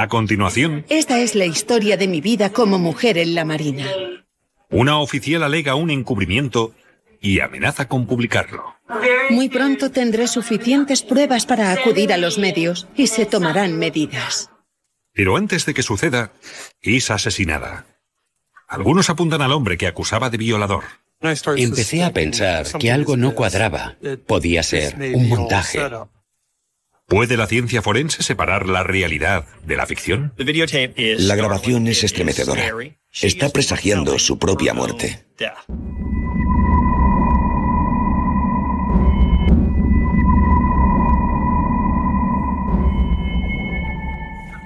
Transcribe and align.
A 0.00 0.08
continuación, 0.08 0.86
Esta 0.88 1.18
es 1.18 1.34
la 1.34 1.44
historia 1.44 1.98
de 1.98 2.08
mi 2.08 2.22
vida 2.22 2.48
como 2.48 2.78
mujer 2.78 3.18
en 3.18 3.34
la 3.34 3.44
Marina. 3.44 3.84
una 4.70 4.98
oficial 4.98 5.42
alega 5.42 5.74
un 5.74 5.90
encubrimiento 5.90 6.74
y 7.20 7.40
amenaza 7.40 7.86
con 7.86 8.06
publicarlo. 8.06 8.76
Muy 9.28 9.50
pronto 9.50 9.90
tendré 9.90 10.26
suficientes 10.26 11.02
pruebas 11.02 11.44
para 11.44 11.72
acudir 11.72 12.14
a 12.14 12.16
los 12.16 12.38
medios 12.38 12.88
y 12.96 13.08
se 13.08 13.26
tomarán 13.26 13.78
medidas. 13.78 14.48
Pero 15.12 15.36
antes 15.36 15.66
de 15.66 15.74
que 15.74 15.82
suceda, 15.82 16.32
es 16.80 17.10
asesinada. 17.10 17.84
Algunos 18.68 19.10
apuntan 19.10 19.42
al 19.42 19.52
hombre 19.52 19.76
que 19.76 19.86
acusaba 19.86 20.30
de 20.30 20.38
violador. 20.38 20.84
Empecé 21.58 22.04
a 22.04 22.14
pensar 22.14 22.66
que 22.78 22.90
algo 22.90 23.18
no 23.18 23.34
cuadraba. 23.34 23.98
Podía 24.26 24.62
ser 24.62 24.96
un 25.14 25.28
montaje. 25.28 25.78
¿Puede 27.10 27.36
la 27.36 27.48
ciencia 27.48 27.82
forense 27.82 28.22
separar 28.22 28.68
la 28.68 28.84
realidad 28.84 29.44
de 29.66 29.74
la 29.74 29.84
ficción? 29.84 30.32
La 30.36 31.34
grabación 31.34 31.88
es 31.88 32.04
estremecedora. 32.04 32.62
Está 33.10 33.48
presagiando 33.48 34.16
su 34.20 34.38
propia 34.38 34.74
muerte. 34.74 35.26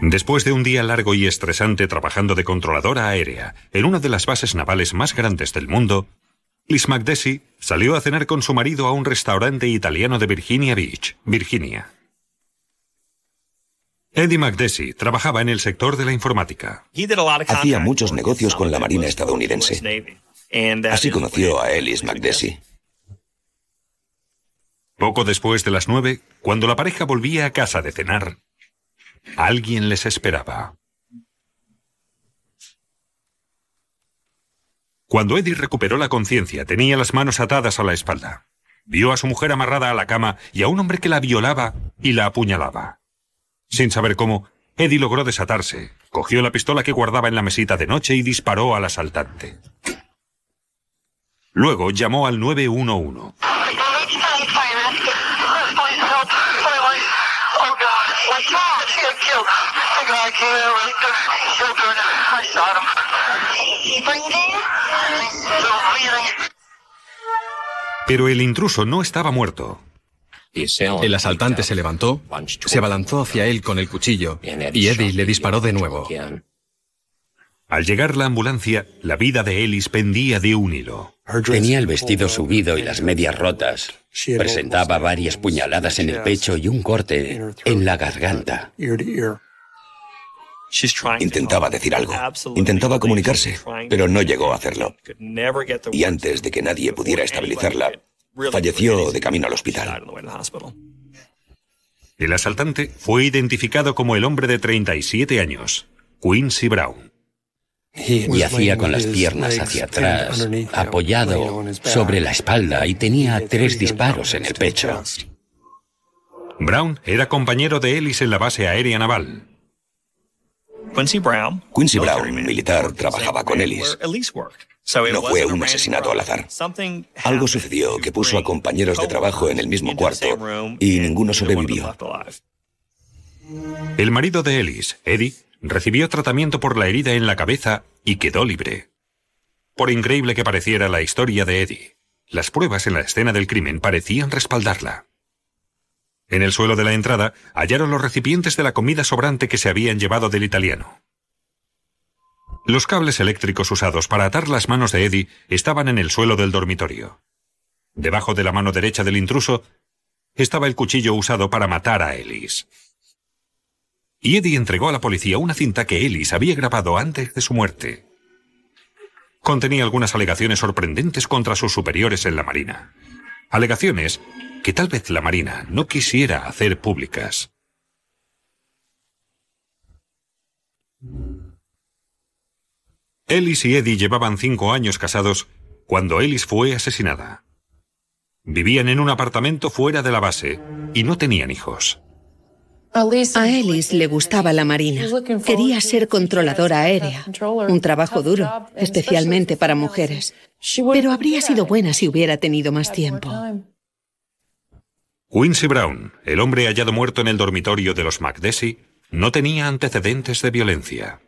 Después 0.03 0.45
de 0.45 0.53
un 0.53 0.63
día 0.65 0.83
largo 0.83 1.15
y 1.15 1.27
estresante 1.27 1.87
trabajando 1.87 2.35
de 2.35 2.45
controladora 2.45 3.09
aérea 3.09 3.55
en 3.73 3.87
una 3.87 4.01
de 4.01 4.11
las 4.11 4.27
bases 4.27 4.55
navales 4.55 4.93
más 4.93 5.17
grandes 5.17 5.55
del 5.55 5.67
mundo, 5.67 6.09
Liz 6.69 6.89
McDessie 6.89 7.41
salió 7.59 7.97
a 7.97 8.03
cenar 8.03 8.27
con 8.27 8.43
su 8.43 8.53
marido 8.53 8.87
a 8.87 8.93
un 8.93 9.07
restaurante 9.07 9.67
italiano 9.67 10.19
de 10.19 10.27
Virginia 10.27 10.75
Beach, 10.75 11.17
Virginia. 11.25 11.89
Eddie 14.17 14.39
McDessie 14.39 14.95
trabajaba 14.95 15.41
en 15.43 15.49
el 15.49 15.59
sector 15.59 15.97
de 15.97 16.05
la 16.05 16.13
informática. 16.13 16.87
Hacía 17.49 17.81
muchos 17.81 18.13
negocios 18.13 18.55
con 18.55 18.71
la 18.71 18.79
Marina 18.79 19.07
estadounidense. 19.07 20.09
Así 20.91 21.11
conoció 21.11 21.61
a 21.61 21.73
Ellis 21.73 22.05
McDessie. 22.05 22.61
Poco 24.97 25.25
después 25.25 25.65
de 25.65 25.73
las 25.73 25.89
nueve, 25.89 26.21
cuando 26.41 26.69
la 26.69 26.77
pareja 26.77 27.05
volvía 27.05 27.47
a 27.47 27.51
casa 27.51 27.83
de 27.83 27.91
cenar, 27.91 28.39
alguien 29.37 29.89
les 29.89 30.07
esperaba. 30.07 30.77
Cuando 35.09 35.37
Eddie 35.37 35.55
recuperó 35.55 35.97
la 35.97 36.09
conciencia, 36.09 36.65
tenía 36.65 36.97
las 36.97 37.15
manos 37.15 37.41
atadas 37.41 37.81
a 37.81 37.85
la 37.85 37.93
espalda. 37.93 38.47
Vio 38.85 39.11
a 39.11 39.17
su 39.17 39.27
mujer 39.27 39.51
amarrada 39.51 39.91
a 39.91 39.95
la 39.95 40.07
cama 40.07 40.37
y 40.53 40.63
a 40.63 40.69
un 40.69 40.79
hombre 40.79 40.99
que 40.99 41.09
la 41.09 41.19
violaba 41.19 41.75
y 42.01 42.13
la 42.13 42.27
apuñalaba. 42.27 43.01
Sin 43.75 43.91
saber 43.91 44.15
cómo, 44.15 44.49
Eddie 44.77 45.01
logró 45.01 45.25
desatarse, 45.25 45.91
cogió 46.11 46.43
la 46.43 46.53
pistola 46.53 46.85
que 46.85 46.93
guardaba 46.93 47.27
en 47.27 47.35
la 47.35 47.43
mesita 47.43 47.77
de 47.77 47.89
noche 47.89 48.15
y 48.15 48.23
disparó 48.23 48.77
al 48.77 48.85
asaltante. 48.85 49.59
Luego 51.53 51.91
llamó 51.91 52.29
al 52.29 52.39
911. 52.39 53.35
Pero 68.07 68.29
el 68.29 68.41
intruso 68.41 68.85
no 68.85 69.03
estaba 69.03 69.33
muerto. 69.33 69.81
El 70.55 71.15
asaltante 71.15 71.63
se 71.63 71.75
levantó, 71.75 72.23
se 72.47 72.79
abalanzó 72.79 73.23
hacia 73.23 73.47
él 73.47 73.61
con 73.61 73.79
el 73.79 73.89
cuchillo 73.89 74.39
y 74.43 74.87
Eddie 74.87 75.13
le 75.13 75.25
disparó 75.27 75.61
de 75.61 75.73
nuevo. 75.73 76.07
Al 77.69 77.85
llegar 77.85 78.17
la 78.17 78.27
ambulancia, 78.27 78.87
la 79.03 79.17
vida 79.17 79.43
de 79.43 79.65
Ellis 79.65 79.89
pendía 79.89 80.39
de 80.39 80.55
un 80.55 80.75
hilo. 80.75 81.19
Tenía 81.45 81.79
el 81.79 81.87
vestido 81.87 82.29
subido 82.29 82.79
y 82.79 82.83
las 82.83 83.01
medias 83.01 83.37
rotas. 83.37 83.93
Presentaba 84.37 84.99
varias 84.99 85.37
puñaladas 85.39 85.99
en 85.99 86.11
el 86.11 86.23
pecho 86.23 86.57
y 86.57 86.69
un 86.69 86.83
corte 86.83 87.41
en 87.65 87.85
la 87.85 87.97
garganta. 87.97 88.73
Intentaba 91.21 91.71
decir 91.71 91.95
algo, 91.95 92.15
intentaba 92.57 92.99
comunicarse, 92.99 93.59
pero 93.89 94.09
no 94.09 94.23
llegó 94.23 94.53
a 94.53 94.57
hacerlo. 94.57 94.95
Y 95.93 96.05
antes 96.05 96.43
de 96.43 96.51
que 96.51 96.63
nadie 96.63 96.93
pudiera 96.93 97.23
estabilizarla, 97.23 97.93
falleció 98.51 99.11
de 99.11 99.21
camino 99.21 99.47
al 99.47 99.53
hospital. 99.53 100.05
El 102.17 102.33
asaltante 102.33 102.91
fue 102.97 103.25
identificado 103.25 103.95
como 103.95 104.17
el 104.17 104.25
hombre 104.25 104.47
de 104.47 104.59
37 104.59 105.41
años, 105.41 105.87
Quincy 106.23 106.69
Brown. 106.69 107.13
Y 107.97 108.43
hacía 108.43 108.77
con 108.77 108.91
las 108.91 109.07
piernas 109.07 109.59
hacia 109.59 109.85
atrás, 109.85 110.49
apoyado 110.73 111.65
sobre 111.83 112.21
la 112.21 112.33
espalda 112.33 112.87
y 112.87 112.95
tenía 112.95 113.47
tres 113.47 113.79
disparos 113.79 114.35
en 114.35 114.47
el 114.47 114.55
pecho. 114.55 115.03
Brown 116.59 116.99
era 117.05 117.29
compañero 117.29 117.79
de 117.81 117.99
Ellis 117.99 118.21
en 118.23 118.31
la 118.31 118.39
base 118.39 118.67
aérea 118.69 118.99
naval. 118.99 119.49
Quincy 121.75 121.99
Brown, 121.99 122.35
militar, 122.35 122.93
trabajaba 122.93 123.45
con 123.45 123.61
Ellis. 123.61 123.99
No 125.13 125.23
fue 125.23 125.47
un 125.47 125.63
asesinato 125.63 126.11
al 126.13 126.21
azar. 126.21 126.47
Algo 127.25 127.49
sucedió 127.49 127.99
que 127.99 128.13
puso 128.13 128.37
a 128.37 128.45
compañeros 128.45 128.99
de 128.99 129.07
trabajo 129.07 129.49
en 129.49 129.59
el 129.59 129.67
mismo 129.67 129.97
cuarto 129.97 130.27
y 130.79 131.01
ninguno 131.01 131.33
sobrevivió. 131.33 131.95
El 133.97 134.11
marido 134.11 134.43
de 134.43 134.61
Ellis, 134.61 134.99
Eddie, 135.05 135.35
recibió 135.63 136.09
tratamiento 136.09 136.61
por 136.61 136.77
la 136.77 136.89
herida 136.89 137.13
en 137.13 137.27
la 137.27 137.37
cabeza 137.37 137.85
y 138.05 138.17
quedó 138.17 138.45
libre. 138.45 138.91
Por 139.75 139.91
increíble 139.91 140.35
que 140.35 140.45
pareciera 140.45 140.89
la 140.89 141.03
historia 141.03 141.45
de 141.45 141.63
Eddie, 141.63 141.97
las 142.29 142.51
pruebas 142.51 142.87
en 142.87 142.95
la 142.95 143.01
escena 143.01 143.33
del 143.33 143.47
crimen 143.47 143.81
parecían 143.81 144.31
respaldarla. 144.31 145.07
En 146.29 146.43
el 146.43 146.53
suelo 146.53 146.77
de 146.77 146.85
la 146.85 146.95
entrada 146.95 147.35
hallaron 147.55 147.91
los 147.91 148.01
recipientes 148.01 148.57
de 148.57 148.63
la 148.63 148.73
comida 148.73 149.05
sobrante 149.05 149.49
que 149.49 149.59
se 149.59 149.69
habían 149.69 149.99
llevado 149.99 150.31
del 150.31 150.45
italiano. 150.45 151.04
Los 152.67 152.87
cables 152.87 153.21
eléctricos 153.21 153.71
usados 153.71 154.09
para 154.09 154.25
atar 154.25 154.49
las 154.49 154.71
manos 154.71 154.93
de 154.93 155.05
Eddie 155.05 155.29
estaban 155.49 155.89
en 155.89 155.99
el 155.99 156.11
suelo 156.11 156.37
del 156.37 156.51
dormitorio. 156.51 157.21
Debajo 157.95 158.33
de 158.33 158.43
la 158.43 158.53
mano 158.53 158.73
derecha 158.73 159.05
del 159.05 159.19
intruso 159.19 159.63
estaba 160.35 160.67
el 160.67 160.75
cuchillo 160.75 161.13
usado 161.15 161.51
para 161.51 161.69
matar 161.69 162.03
a 162.03 162.17
Ellis. 162.17 162.67
Y 164.19 164.39
Eddie 164.39 164.57
entregó 164.57 164.89
a 164.89 164.93
la 164.93 165.03
policía 165.03 165.37
una 165.37 165.53
cinta 165.53 165.87
que 165.87 166.07
Ellis 166.07 166.33
había 166.33 166.55
grabado 166.55 166.97
antes 166.97 167.35
de 167.35 167.43
su 167.43 167.53
muerte. 167.53 168.07
Contenía 169.41 169.85
algunas 169.85 170.15
alegaciones 170.15 170.61
sorprendentes 170.61 171.29
contra 171.29 171.57
sus 171.57 171.73
superiores 171.73 172.25
en 172.25 172.35
la 172.35 172.45
Marina. 172.45 172.95
Alegaciones 173.51 174.23
que 174.63 174.73
tal 174.73 174.89
vez 174.89 175.11
la 175.11 175.21
Marina 175.21 175.67
no 175.69 175.87
quisiera 175.87 176.47
hacer 176.49 176.81
públicas. 176.81 177.53
Ellis 183.27 183.65
y 183.65 183.77
Eddie 183.77 183.97
llevaban 183.97 184.37
cinco 184.37 184.73
años 184.73 184.99
casados 184.99 185.47
cuando 185.87 186.21
Ellis 186.21 186.45
fue 186.45 186.75
asesinada. 186.75 187.45
Vivían 188.45 188.89
en 188.89 189.01
un 189.01 189.09
apartamento 189.09 189.71
fuera 189.71 190.03
de 190.03 190.13
la 190.13 190.21
base 190.21 190.61
y 190.93 191.05
no 191.05 191.17
tenían 191.17 191.51
hijos. 191.51 192.01
A 192.93 193.49
Ellis 193.49 193.93
le 193.93 194.07
gustaba 194.07 194.53
la 194.53 194.65
Marina. 194.65 195.07
Quería 195.45 195.81
ser 195.81 196.07
controladora 196.07 196.83
aérea, 196.83 197.25
un 197.69 197.81
trabajo 197.81 198.23
duro, 198.23 198.69
especialmente 198.77 199.57
para 199.57 199.75
mujeres. 199.75 200.33
Pero 200.93 201.11
habría 201.11 201.41
sido 201.41 201.67
buena 201.67 201.93
si 201.93 202.07
hubiera 202.07 202.37
tenido 202.37 202.71
más 202.71 202.93
tiempo. 202.93 203.33
Quincy 205.29 205.67
Brown, 205.67 206.13
el 206.25 206.39
hombre 206.39 206.67
hallado 206.67 206.93
muerto 206.93 207.21
en 207.21 207.29
el 207.29 207.37
dormitorio 207.37 207.95
de 207.95 208.05
los 208.05 208.21
McDessie, 208.21 208.79
no 209.11 209.33
tenía 209.33 209.67
antecedentes 209.67 210.43
de 210.43 210.51
violencia. 210.53 211.21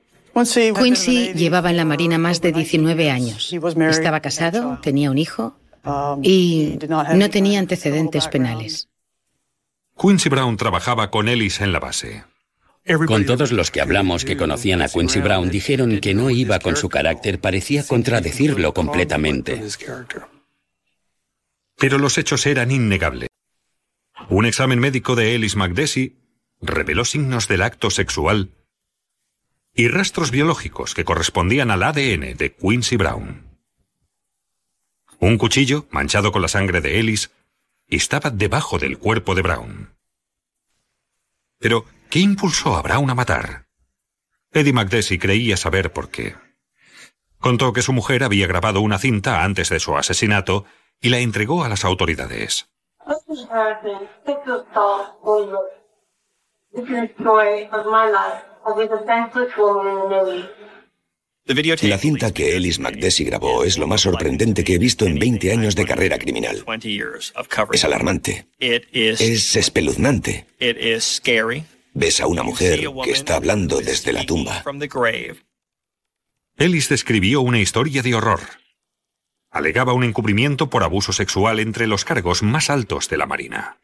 Quincy 0.44 1.32
llevaba 1.32 1.70
en 1.70 1.78
la 1.78 1.86
Marina 1.86 2.18
más 2.18 2.42
de 2.42 2.52
19 2.52 3.10
años. 3.10 3.54
Estaba 3.88 4.20
casado, 4.20 4.78
tenía 4.82 5.10
un 5.10 5.16
hijo 5.16 5.58
y 6.22 6.78
no 7.14 7.30
tenía 7.30 7.58
antecedentes 7.58 8.28
penales. 8.28 8.88
Quincy 9.98 10.28
Brown 10.28 10.58
trabajaba 10.58 11.10
con 11.10 11.28
Ellis 11.28 11.60
en 11.62 11.72
la 11.72 11.80
base. 11.80 12.24
Con 13.06 13.24
todos 13.24 13.50
los 13.50 13.70
que 13.70 13.80
hablamos 13.80 14.24
que 14.24 14.36
conocían 14.36 14.82
a 14.82 14.88
Quincy 14.88 15.20
Brown 15.20 15.48
dijeron 15.50 16.00
que 16.00 16.14
no 16.14 16.28
iba 16.28 16.58
con 16.58 16.76
su 16.76 16.88
carácter, 16.90 17.40
parecía 17.40 17.84
contradecirlo 17.84 18.74
completamente. 18.74 19.62
Pero 21.76 21.98
los 21.98 22.18
hechos 22.18 22.46
eran 22.46 22.70
innegables. 22.70 23.28
Un 24.28 24.44
examen 24.44 24.80
médico 24.80 25.14
de 25.14 25.34
Ellis 25.34 25.56
McDessie 25.56 26.16
reveló 26.60 27.04
signos 27.04 27.48
del 27.48 27.62
acto 27.62 27.90
sexual 27.90 28.50
y 29.76 29.88
rastros 29.88 30.30
biológicos 30.30 30.94
que 30.94 31.04
correspondían 31.04 31.70
al 31.70 31.82
ADN 31.82 32.34
de 32.36 32.56
Quincy 32.58 32.96
Brown. 32.96 33.46
Un 35.18 35.36
cuchillo, 35.36 35.86
manchado 35.90 36.32
con 36.32 36.40
la 36.40 36.48
sangre 36.48 36.80
de 36.80 36.98
Ellis, 36.98 37.30
estaba 37.86 38.30
debajo 38.30 38.78
del 38.78 38.98
cuerpo 38.98 39.34
de 39.34 39.42
Brown. 39.42 39.94
Pero, 41.58 41.84
¿qué 42.10 42.20
impulsó 42.20 42.74
a 42.76 42.82
Brown 42.82 43.10
a 43.10 43.14
matar? 43.14 43.66
Eddie 44.52 44.72
McDessie 44.72 45.18
creía 45.18 45.58
saber 45.58 45.92
por 45.92 46.10
qué. 46.10 46.34
Contó 47.38 47.74
que 47.74 47.82
su 47.82 47.92
mujer 47.92 48.24
había 48.24 48.46
grabado 48.46 48.80
una 48.80 48.98
cinta 48.98 49.44
antes 49.44 49.68
de 49.68 49.78
su 49.78 49.94
asesinato 49.96 50.64
y 51.00 51.10
la 51.10 51.18
entregó 51.18 51.64
a 51.64 51.68
las 51.68 51.84
autoridades. 51.84 52.70
La 61.82 61.98
cinta 61.98 62.34
que 62.34 62.56
Ellis 62.56 62.80
McDessie 62.80 63.26
grabó 63.26 63.62
es 63.62 63.78
lo 63.78 63.86
más 63.86 64.00
sorprendente 64.00 64.64
que 64.64 64.74
he 64.74 64.78
visto 64.78 65.06
en 65.06 65.18
20 65.18 65.52
años 65.52 65.76
de 65.76 65.84
carrera 65.84 66.18
criminal. 66.18 66.64
Es 67.72 67.84
alarmante. 67.84 68.48
Es 68.58 69.56
espeluznante. 69.56 70.46
Ves 71.94 72.20
a 72.20 72.26
una 72.26 72.42
mujer 72.42 72.80
que 73.04 73.10
está 73.12 73.36
hablando 73.36 73.80
desde 73.80 74.12
la 74.12 74.26
tumba. 74.26 74.64
Ellis 76.58 76.88
describió 76.88 77.42
una 77.42 77.60
historia 77.60 78.02
de 78.02 78.14
horror. 78.14 78.40
Alegaba 79.50 79.92
un 79.92 80.04
encubrimiento 80.04 80.68
por 80.68 80.82
abuso 80.82 81.12
sexual 81.12 81.60
entre 81.60 81.86
los 81.86 82.04
cargos 82.04 82.42
más 82.42 82.70
altos 82.70 83.08
de 83.08 83.16
la 83.18 83.26
Marina. 83.26 83.78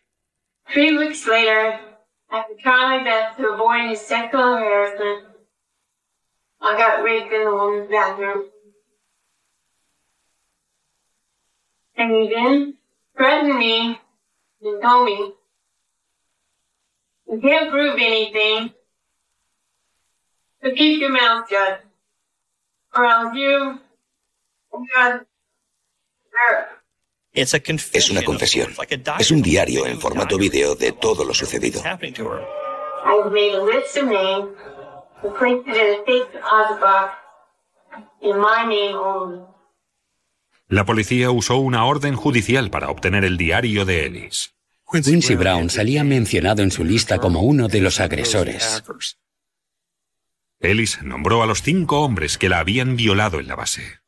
Three 0.73 0.97
weeks 0.97 1.27
later, 1.27 1.92
after 2.33 2.55
trying 2.55 3.05
my 3.05 3.05
best 3.05 3.39
to 3.39 3.49
avoid 3.53 3.91
his 3.91 4.01
sexual 4.01 4.57
harassment, 4.57 5.27
I 6.61 6.77
got 6.79 7.03
raped 7.03 7.33
in 7.33 7.45
the 7.45 7.55
woman's 7.55 7.91
bathroom. 7.91 8.47
And 11.97 12.11
he 12.11 12.29
then 12.35 12.75
threatened 13.17 13.59
me 13.59 14.01
and 14.63 14.83
told 14.83 15.07
me 15.07 15.33
you 17.29 17.41
can't 17.41 17.71
prove 17.71 17.97
anything. 17.99 18.73
So 20.63 20.71
keep 20.71 21.01
your 21.01 21.13
mouth 21.13 21.49
shut. 21.51 21.85
Or 22.95 23.05
else 23.05 23.35
you, 23.35 23.81
God, 24.95 25.21
es 27.35 28.11
una 28.11 28.23
confesión. 28.23 28.75
Es 29.19 29.31
un 29.31 29.43
diario 29.43 29.87
en 29.87 30.01
formato 30.01 30.37
vídeo 30.37 30.75
de 30.75 30.93
todo 30.93 31.25
lo 31.25 31.33
sucedido. 31.33 31.83
La 40.69 40.85
policía 40.85 41.31
usó 41.31 41.57
una 41.57 41.85
orden 41.85 42.17
judicial 42.17 42.71
para 42.71 42.91
obtener 42.91 43.25
el 43.25 43.37
diario 43.37 43.85
de 43.85 44.07
Ellis. 44.07 44.55
Quincy 44.91 45.35
Brown 45.37 45.71
salía 45.71 46.05
mencionado 46.05 46.63
en 46.63 46.71
su 46.71 46.85
lista 46.85 47.19
como 47.19 47.43
uno 47.43 47.69
de 47.69 47.81
los 47.81 47.99
agresores. 47.99 48.83
Ellis 50.61 51.03
nombró 51.03 51.43
a 51.43 51.47
los 51.47 51.63
cinco 51.63 52.01
hombres 52.01 52.37
que 52.37 52.49
la 52.49 52.59
habían 52.59 52.97
violado 52.97 53.41
en 53.41 53.49
la 53.49 53.57
base. 53.57 54.02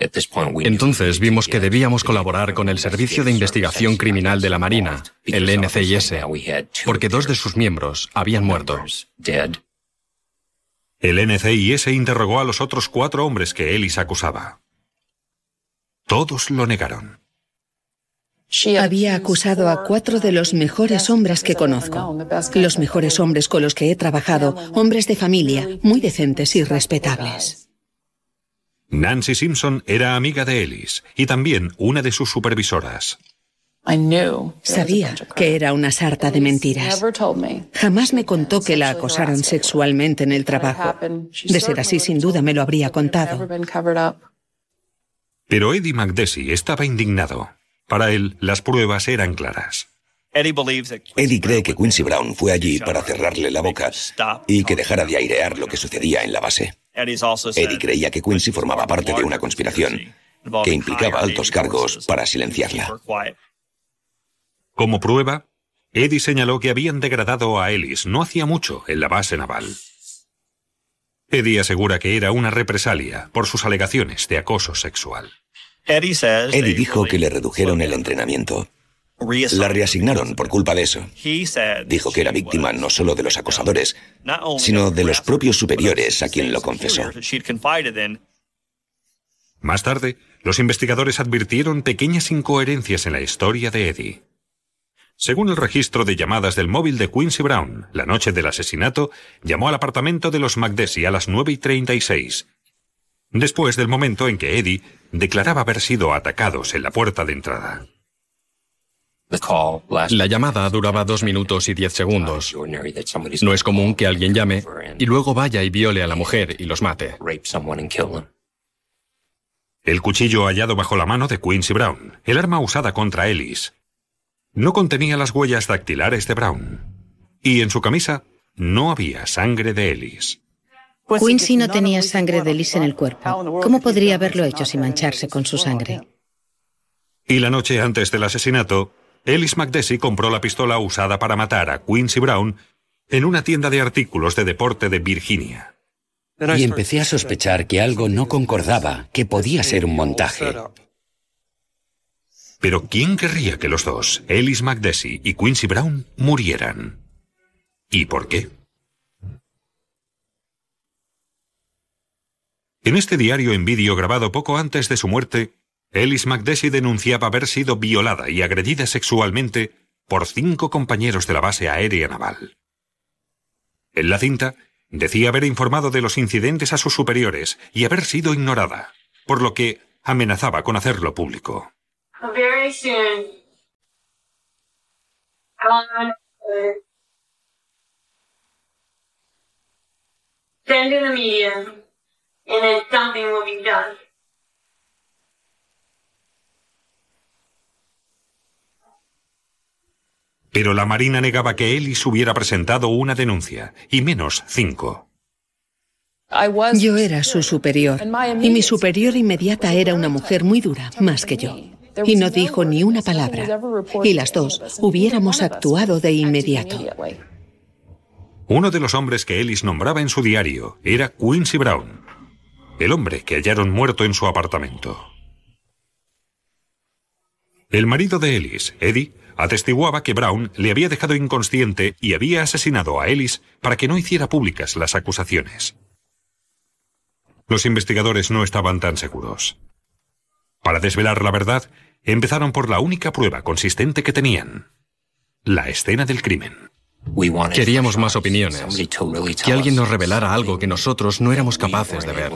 Entonces 0.00 1.20
vimos 1.20 1.46
que 1.46 1.60
debíamos 1.60 2.04
colaborar 2.04 2.54
con 2.54 2.68
el 2.70 2.78
Servicio 2.78 3.22
de 3.22 3.32
Investigación 3.32 3.96
Criminal 3.96 4.40
de 4.40 4.48
la 4.48 4.58
Marina, 4.58 5.02
el 5.24 5.46
NCIS, 5.60 6.14
porque 6.86 7.10
dos 7.10 7.28
de 7.28 7.34
sus 7.34 7.56
miembros 7.56 8.08
habían 8.14 8.44
muerto. 8.44 8.82
El 11.00 11.26
NCIS 11.26 11.86
interrogó 11.88 12.40
a 12.40 12.44
los 12.44 12.60
otros 12.60 12.88
cuatro 12.88 13.26
hombres 13.26 13.52
que 13.52 13.74
Ellis 13.74 13.98
acusaba. 13.98 14.60
Todos 16.06 16.50
lo 16.50 16.66
negaron. 16.66 17.20
Había 18.78 19.14
acusado 19.14 19.68
a 19.68 19.84
cuatro 19.84 20.18
de 20.18 20.32
los 20.32 20.54
mejores 20.54 21.08
hombres 21.08 21.44
que 21.44 21.54
conozco, 21.54 22.18
los 22.54 22.78
mejores 22.78 23.20
hombres 23.20 23.48
con 23.48 23.62
los 23.62 23.74
que 23.74 23.90
he 23.90 23.96
trabajado, 23.96 24.56
hombres 24.74 25.06
de 25.06 25.14
familia, 25.14 25.68
muy 25.82 26.00
decentes 26.00 26.56
y 26.56 26.64
respetables. 26.64 27.69
Nancy 28.90 29.34
Simpson 29.34 29.82
era 29.86 30.16
amiga 30.16 30.44
de 30.44 30.62
Ellis 30.62 31.04
y 31.14 31.26
también 31.26 31.72
una 31.78 32.02
de 32.02 32.12
sus 32.12 32.30
supervisoras. 32.30 33.18
Sabía 34.62 35.14
que 35.34 35.56
era 35.56 35.72
una 35.72 35.90
sarta 35.90 36.30
de 36.30 36.40
mentiras. 36.40 37.02
Jamás 37.72 38.12
me 38.12 38.24
contó 38.24 38.60
que 38.60 38.76
la 38.76 38.90
acosaran 38.90 39.42
sexualmente 39.42 40.24
en 40.24 40.32
el 40.32 40.44
trabajo. 40.44 40.96
De 41.00 41.60
ser 41.60 41.80
así, 41.80 41.98
sin 41.98 42.18
duda 42.18 42.42
me 42.42 42.52
lo 42.52 42.62
habría 42.62 42.90
contado. 42.90 43.48
Pero 45.48 45.74
Eddie 45.74 45.94
McDessie 45.94 46.52
estaba 46.52 46.84
indignado. 46.84 47.50
Para 47.88 48.12
él, 48.12 48.36
las 48.40 48.62
pruebas 48.62 49.08
eran 49.08 49.34
claras. 49.34 49.88
Eddie 50.32 51.40
cree 51.40 51.62
que 51.62 51.74
Quincy 51.74 52.04
Brown 52.04 52.36
fue 52.36 52.52
allí 52.52 52.78
para 52.78 53.02
cerrarle 53.02 53.50
la 53.50 53.62
boca 53.62 53.90
y 54.46 54.62
que 54.62 54.76
dejara 54.76 55.04
de 55.04 55.16
airear 55.16 55.58
lo 55.58 55.66
que 55.66 55.76
sucedía 55.76 56.22
en 56.22 56.32
la 56.32 56.40
base. 56.40 56.79
Eddie 57.56 57.78
creía 57.78 58.10
que 58.10 58.22
Quincy 58.22 58.52
formaba 58.52 58.86
parte 58.86 59.12
de 59.12 59.24
una 59.24 59.38
conspiración 59.38 60.14
que 60.64 60.72
implicaba 60.72 61.20
altos 61.20 61.50
cargos 61.50 62.06
para 62.06 62.26
silenciarla. 62.26 63.00
Como 64.74 65.00
prueba, 65.00 65.46
Eddie 65.92 66.20
señaló 66.20 66.60
que 66.60 66.70
habían 66.70 67.00
degradado 67.00 67.60
a 67.60 67.70
Ellis 67.72 68.06
no 68.06 68.22
hacía 68.22 68.46
mucho 68.46 68.84
en 68.86 69.00
la 69.00 69.08
base 69.08 69.36
naval. 69.36 69.66
Eddie 71.28 71.60
asegura 71.60 71.98
que 71.98 72.16
era 72.16 72.32
una 72.32 72.50
represalia 72.50 73.30
por 73.32 73.46
sus 73.46 73.64
alegaciones 73.64 74.26
de 74.28 74.38
acoso 74.38 74.74
sexual. 74.74 75.30
Eddie 76.52 76.74
dijo 76.74 77.04
que 77.04 77.18
le 77.18 77.30
redujeron 77.30 77.80
el 77.80 77.92
entrenamiento. 77.92 78.68
La 79.52 79.68
reasignaron 79.68 80.34
por 80.34 80.48
culpa 80.48 80.74
de 80.74 80.82
eso. 80.82 81.06
Dijo 81.86 82.12
que 82.12 82.22
era 82.22 82.32
víctima 82.32 82.72
no 82.72 82.90
solo 82.90 83.14
de 83.14 83.22
los 83.22 83.36
acosadores, 83.36 83.96
sino 84.58 84.90
de 84.90 85.04
los 85.04 85.20
propios 85.20 85.56
superiores 85.58 86.22
a 86.22 86.28
quien 86.28 86.52
lo 86.52 86.60
confesó. 86.60 87.10
Más 89.60 89.82
tarde, 89.82 90.16
los 90.42 90.58
investigadores 90.58 91.20
advirtieron 91.20 91.82
pequeñas 91.82 92.30
incoherencias 92.30 93.06
en 93.06 93.12
la 93.12 93.20
historia 93.20 93.70
de 93.70 93.88
Eddie. 93.88 94.22
Según 95.16 95.50
el 95.50 95.56
registro 95.56 96.06
de 96.06 96.16
llamadas 96.16 96.56
del 96.56 96.66
móvil 96.66 96.96
de 96.96 97.10
Quincy 97.10 97.42
Brown, 97.42 97.88
la 97.92 98.06
noche 98.06 98.32
del 98.32 98.46
asesinato, 98.46 99.10
llamó 99.42 99.68
al 99.68 99.74
apartamento 99.74 100.30
de 100.30 100.38
los 100.38 100.56
McDessie 100.56 101.06
a 101.06 101.10
las 101.10 101.28
9 101.28 101.52
y 101.52 101.58
36, 101.58 102.46
después 103.28 103.76
del 103.76 103.86
momento 103.86 104.28
en 104.28 104.38
que 104.38 104.58
Eddie 104.58 104.80
declaraba 105.12 105.60
haber 105.60 105.82
sido 105.82 106.14
atacados 106.14 106.74
en 106.74 106.82
la 106.82 106.90
puerta 106.90 107.26
de 107.26 107.34
entrada. 107.34 107.86
La 110.10 110.26
llamada 110.26 110.68
duraba 110.70 111.04
dos 111.04 111.22
minutos 111.22 111.68
y 111.68 111.74
diez 111.74 111.92
segundos. 111.92 112.54
No 113.42 113.52
es 113.52 113.62
común 113.62 113.94
que 113.94 114.06
alguien 114.06 114.34
llame 114.34 114.64
y 114.98 115.06
luego 115.06 115.34
vaya 115.34 115.62
y 115.62 115.70
viole 115.70 116.02
a 116.02 116.08
la 116.08 116.16
mujer 116.16 116.56
y 116.58 116.64
los 116.64 116.82
mate. 116.82 117.16
El 119.82 120.02
cuchillo 120.02 120.46
hallado 120.46 120.76
bajo 120.76 120.96
la 120.96 121.06
mano 121.06 121.28
de 121.28 121.40
Quincy 121.40 121.72
Brown, 121.72 122.18
el 122.24 122.38
arma 122.38 122.58
usada 122.58 122.92
contra 122.92 123.28
Ellis, 123.28 123.72
no 124.52 124.72
contenía 124.72 125.16
las 125.16 125.30
huellas 125.30 125.68
dactilares 125.68 126.26
de 126.26 126.34
Brown. 126.34 126.80
Y 127.40 127.60
en 127.60 127.70
su 127.70 127.80
camisa 127.80 128.24
no 128.56 128.90
había 128.90 129.26
sangre 129.26 129.72
de 129.74 129.92
Ellis. 129.92 130.40
Quincy 131.08 131.56
no 131.56 131.68
tenía 131.68 132.02
sangre 132.02 132.42
de 132.42 132.50
Ellis 132.50 132.74
en 132.74 132.82
el 132.82 132.94
cuerpo. 132.94 133.60
¿Cómo 133.62 133.80
podría 133.80 134.16
haberlo 134.16 134.44
hecho 134.44 134.64
sin 134.64 134.80
mancharse 134.80 135.28
con 135.28 135.46
su 135.46 135.56
sangre? 135.56 136.00
Y 137.26 137.38
la 137.38 137.50
noche 137.50 137.80
antes 137.80 138.10
del 138.10 138.24
asesinato, 138.24 138.92
Ellis 139.24 139.56
McDessie 139.56 139.98
compró 139.98 140.30
la 140.30 140.40
pistola 140.40 140.78
usada 140.78 141.18
para 141.18 141.36
matar 141.36 141.70
a 141.70 141.82
Quincy 141.84 142.20
Brown 142.20 142.56
en 143.08 143.24
una 143.24 143.44
tienda 143.44 143.70
de 143.70 143.80
artículos 143.80 144.36
de 144.36 144.44
deporte 144.44 144.88
de 144.88 144.98
Virginia. 144.98 145.74
Y 146.56 146.62
empecé 146.62 147.00
a 147.00 147.04
sospechar 147.04 147.66
que 147.66 147.80
algo 147.82 148.08
no 148.08 148.28
concordaba, 148.28 149.08
que 149.12 149.26
podía 149.26 149.62
ser 149.62 149.84
un 149.84 149.94
montaje. 149.94 150.54
Pero 152.60 152.86
¿quién 152.86 153.16
querría 153.16 153.58
que 153.58 153.68
los 153.68 153.84
dos, 153.84 154.22
Ellis 154.28 154.62
McDessie 154.62 155.20
y 155.22 155.34
Quincy 155.34 155.66
Brown, 155.66 156.06
murieran? 156.16 156.98
¿Y 157.90 158.06
por 158.06 158.28
qué? 158.28 158.48
En 162.82 162.96
este 162.96 163.18
diario 163.18 163.52
en 163.52 163.66
vídeo 163.66 163.94
grabado 163.94 164.32
poco 164.32 164.56
antes 164.56 164.88
de 164.88 164.96
su 164.96 165.08
muerte, 165.08 165.52
Ellis 165.92 166.26
McDessie 166.26 166.70
denunciaba 166.70 167.26
haber 167.26 167.46
sido 167.46 167.76
violada 167.76 168.30
y 168.30 168.42
agredida 168.42 168.86
sexualmente 168.86 169.72
por 170.06 170.26
cinco 170.26 170.70
compañeros 170.70 171.26
de 171.26 171.34
la 171.34 171.40
base 171.40 171.68
aérea 171.68 172.08
naval. 172.08 172.56
En 173.92 174.08
la 174.08 174.18
cinta, 174.18 174.54
decía 174.88 175.30
haber 175.30 175.44
informado 175.44 175.90
de 175.90 176.00
los 176.00 176.16
incidentes 176.16 176.72
a 176.72 176.78
sus 176.78 176.94
superiores 176.94 177.58
y 177.72 177.84
haber 177.84 178.04
sido 178.04 178.34
ignorada, 178.34 178.92
por 179.26 179.42
lo 179.42 179.52
que 179.52 179.80
amenazaba 180.02 180.62
con 180.62 180.76
hacerlo 180.76 181.14
público. 181.14 181.72
Pero 200.52 200.74
la 200.74 200.86
Marina 200.86 201.20
negaba 201.20 201.56
que 201.56 201.76
Ellis 201.76 202.04
hubiera 202.06 202.34
presentado 202.34 202.88
una 202.88 203.14
denuncia, 203.14 203.74
y 203.90 204.02
menos 204.02 204.42
cinco. 204.46 205.08
Yo 206.74 206.96
era 206.96 207.24
su 207.24 207.42
superior, 207.42 208.00
y 208.40 208.50
mi 208.50 208.62
superior 208.62 209.16
inmediata 209.16 209.72
era 209.72 209.94
una 209.94 210.08
mujer 210.08 210.44
muy 210.44 210.60
dura, 210.60 210.90
más 211.00 211.26
que 211.26 211.36
yo. 211.36 211.56
Y 212.04 212.16
no 212.16 212.30
dijo 212.30 212.64
ni 212.64 212.84
una 212.84 213.02
palabra. 213.02 213.60
Y 214.04 214.14
las 214.14 214.32
dos 214.32 214.78
hubiéramos 214.78 215.42
actuado 215.42 216.00
de 216.00 216.12
inmediato. 216.12 216.78
Uno 218.46 218.70
de 218.70 218.80
los 218.80 218.94
hombres 218.94 219.24
que 219.24 219.40
Ellis 219.40 219.64
nombraba 219.64 220.00
en 220.00 220.08
su 220.08 220.22
diario 220.22 220.78
era 220.82 221.10
Quincy 221.10 221.58
Brown, 221.58 222.00
el 222.80 222.92
hombre 222.92 223.22
que 223.22 223.36
hallaron 223.36 223.70
muerto 223.70 224.04
en 224.04 224.14
su 224.14 224.26
apartamento. 224.26 224.98
El 227.68 227.86
marido 227.86 228.18
de 228.18 228.36
Ellis, 228.36 228.74
Eddie, 228.80 229.12
atestiguaba 229.42 230.02
que 230.02 230.14
Brown 230.14 230.50
le 230.56 230.70
había 230.70 230.88
dejado 230.88 231.14
inconsciente 231.14 231.96
y 232.00 232.14
había 232.14 232.42
asesinado 232.42 233.00
a 233.00 233.08
Ellis 233.08 233.42
para 233.60 233.76
que 233.76 233.88
no 233.88 233.98
hiciera 233.98 234.28
públicas 234.28 234.76
las 234.76 234.94
acusaciones. 234.94 235.76
Los 237.48 237.66
investigadores 237.66 238.30
no 238.30 238.44
estaban 238.44 238.80
tan 238.80 238.96
seguros. 238.96 239.58
Para 240.62 240.80
desvelar 240.80 241.22
la 241.22 241.30
verdad, 241.30 241.70
empezaron 242.02 242.52
por 242.52 242.68
la 242.68 242.80
única 242.80 243.12
prueba 243.12 243.42
consistente 243.42 244.02
que 244.02 244.12
tenían, 244.12 244.68
la 245.44 245.68
escena 245.68 246.06
del 246.06 246.22
crimen. 246.22 246.70
Queríamos 247.54 247.96
más 247.96 248.14
opiniones, 248.14 248.64
que 249.44 249.52
alguien 249.52 249.74
nos 249.74 249.88
revelara 249.88 250.34
algo 250.34 250.58
que 250.58 250.66
nosotros 250.66 251.20
no 251.20 251.32
éramos 251.32 251.56
capaces 251.58 252.04
de 252.04 252.12
ver. 252.12 252.32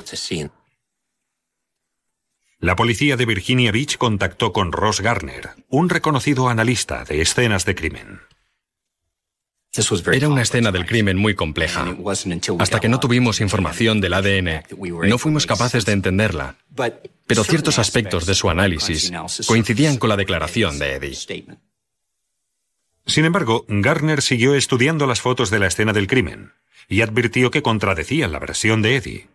La 2.65 2.77
policía 2.77 3.19
de 3.19 3.27
Virginia 3.27 3.71
Beach 3.73 3.99
contactó 3.99 4.55
con 4.55 4.73
Ross 4.73 5.03
Garner, 5.03 5.51
un 5.69 5.91
reconocido 5.91 6.49
analista 6.49 7.05
de 7.05 7.21
escenas 7.21 7.67
de 7.67 7.75
crimen. 7.75 8.21
Era 10.11 10.31
una 10.31 10.41
escena 10.41 10.73
del 10.73 10.87
crimen 10.87 11.19
muy 11.19 11.35
compleja. 11.35 11.95
Hasta 12.59 12.81
que 12.81 12.89
no 12.89 13.01
tuvimos 13.01 13.43
información 13.43 14.01
del 14.01 14.15
ADN, 14.15 14.63
no 15.07 15.19
fuimos 15.19 15.47
capaces 15.47 15.85
de 15.85 15.93
entenderla. 15.93 16.57
Pero 17.27 17.45
ciertos 17.45 17.79
aspectos 17.79 18.25
de 18.25 18.35
su 18.35 18.49
análisis 18.49 19.13
coincidían 19.47 19.99
con 19.99 20.09
la 20.09 20.17
declaración 20.17 20.79
de 20.79 20.95
Eddie. 20.95 21.19
Sin 23.05 23.27
embargo, 23.27 23.67
Garner 23.69 24.23
siguió 24.23 24.55
estudiando 24.55 25.07
las 25.07 25.21
fotos 25.21 25.51
de 25.51 25.59
la 25.59 25.67
escena 25.67 25.93
del 25.93 26.07
crimen 26.07 26.55
y 26.89 27.03
advirtió 27.03 27.51
que 27.51 27.61
contradecían 27.61 28.33
la 28.33 28.39
versión 28.39 28.81
de 28.81 28.97
Eddie. 28.97 29.34